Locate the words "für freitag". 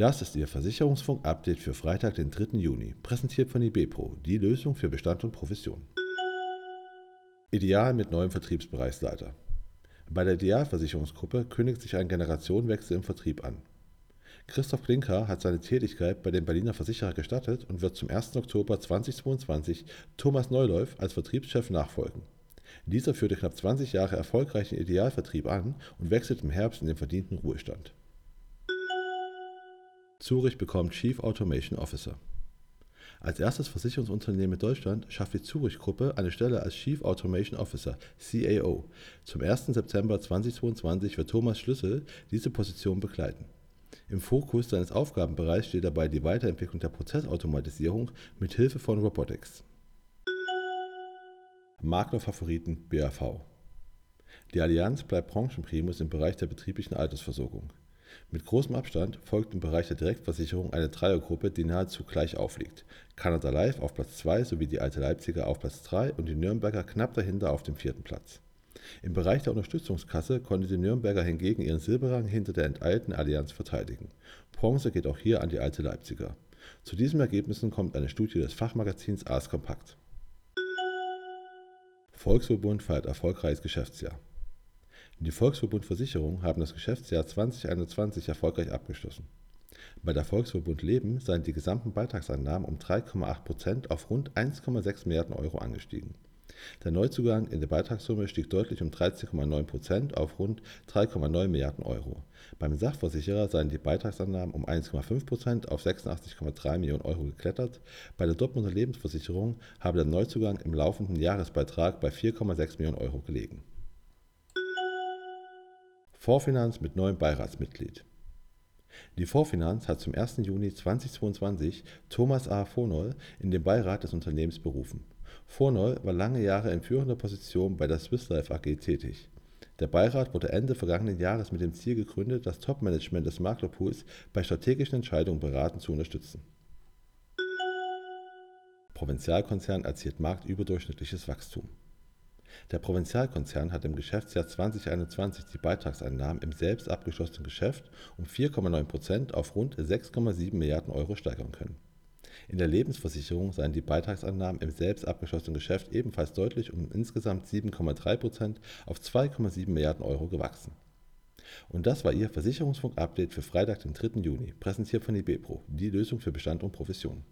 1.58-2.14, 163.34-163.80